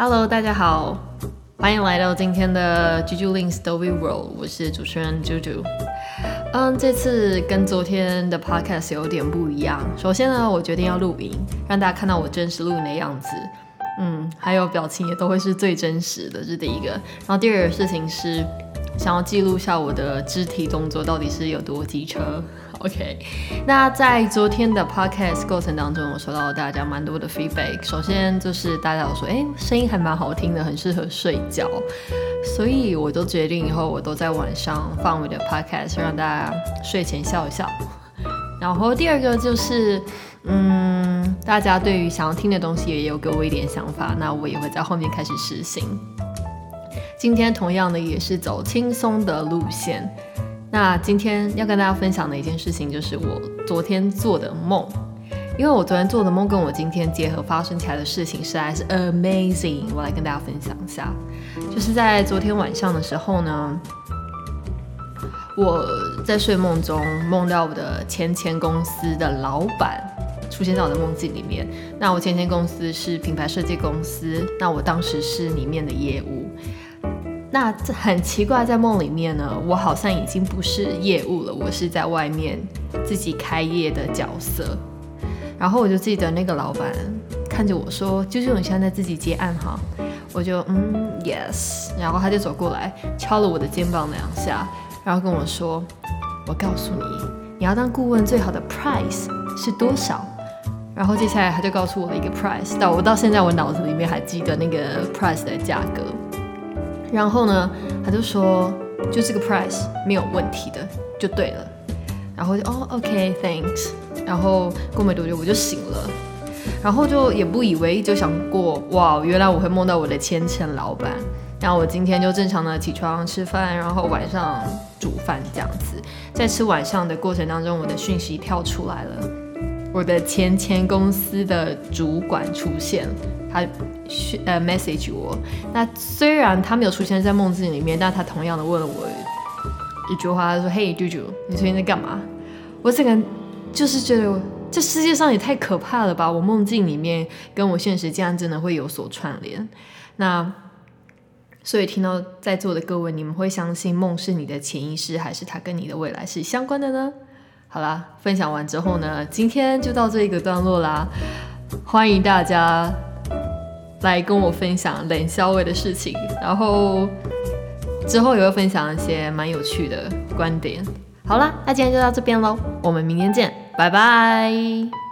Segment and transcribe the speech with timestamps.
[0.00, 0.96] Hello，大家好，
[1.56, 5.60] 欢迎来到今天的 Juju Link Story World，我是主持人 Juju。
[6.52, 9.80] 嗯，这次跟昨天的 Podcast 有点不一样。
[9.96, 11.36] 首先呢，我决定要录音，
[11.68, 13.30] 让大家看到我真实录音的样子。
[13.98, 16.90] 嗯，还有表情也都会是最真实的，这是第一个。
[16.90, 18.46] 然后第二个事情是，
[18.98, 22.42] 想要记录下我的肢体动作到底是有多机车。
[22.80, 23.18] OK，
[23.66, 27.82] 那在昨天的 Podcast 过程当中，我收到大家蛮多的 feedback。
[27.82, 31.68] 首先就是大家有说，哎，声音还蛮好听的，很适合睡觉。
[32.56, 37.68] 所以我都决定以后我都在晚上放我的 Podcast，让大家睡前笑一笑。
[38.60, 40.00] 然后第二个就是，
[40.44, 45.82] 嗯，大家对于想要听的东西也有给我一点想法，那我也会在后面开始实行。
[47.18, 50.08] 今天同样的也是走轻松的路线。
[50.70, 54.86] 那今天要跟大家分享的一件事情，就是我昨天做的梦。
[55.58, 61.12] 因为我昨天做的梦跟我今天结合发生起来的事情实在是 amazing，我来跟大家分享一下。
[61.74, 63.80] 就是在昨天晚上的时候呢，
[65.56, 65.84] 我
[66.24, 70.00] 在睡梦中梦到我的前前公司的老板
[70.48, 71.66] 出现在我的梦境里面。
[71.98, 76.48] 那我前前公司是品牌设计公司，那我当时是里面的业务。
[77.60, 82.56] 那这很奇怪，在梦里面呢，我好像已经不是业务了，我是在外面
[83.04, 84.78] 自己开业的角色。
[85.58, 86.92] 然后我就记得那个老板
[87.50, 89.76] 看着我说：“就是你现在自己接案哈。”
[90.32, 91.90] 我就嗯，yes。
[91.98, 94.64] 然后他就走过来敲了我的肩膀两下，
[95.02, 95.82] 然后跟我说
[96.46, 97.02] ：“我告诉你，
[97.58, 100.24] 你要当顾问最好的 price 是多少？”
[100.94, 106.02] 然后接下来他就告诉我了一个 price，到我到现在我脑子里面还记得那个 price 的价格。
[107.12, 107.70] 然后呢，
[108.04, 108.72] 他就说，
[109.10, 110.86] 就这个 price 没有问题的，
[111.18, 111.66] 就对了。
[112.36, 113.88] 然后就哦，OK，thanks。
[114.26, 116.10] 然后过没多久我就醒了，
[116.82, 121.12] 然后就也不以为意就想过，哇，原来我会梦到我的前前老板。
[121.60, 124.62] 然后我今天就正常的起床吃饭，然后晚上
[125.00, 126.00] 煮饭这样子。
[126.32, 129.28] 在吃晚上的过程当中，我的讯息跳出来了，
[129.92, 133.08] 我的前前公司的主管出现。
[133.66, 135.36] 他呃 message 我，
[135.72, 139.08] 那虽然他没有出现在梦境里面，但他同样的问了我
[140.12, 142.20] 一句话，他说：“嘿，舅舅，你最近在干嘛？”
[142.82, 143.16] 我这个
[143.72, 146.30] 就是觉得这世界上也太可怕了吧！
[146.30, 149.68] 我梦境里面跟我现实竟然真的会有所串联。
[150.16, 150.52] 那
[151.62, 157.12] 所以听到在座的各位，你们会相信梦是你的潜意识，还是它跟你的未来是相关的呢？
[157.68, 161.06] 好啦，分享完之后呢，今天就到这一个段落啦，
[161.84, 162.90] 欢迎大家。
[164.02, 167.08] 来跟我分享冷笑味的事情，然后
[168.06, 170.84] 之后也会分享一些蛮有趣的观点。
[171.26, 175.07] 好啦，那今天就到这边喽，我们明天见，拜拜。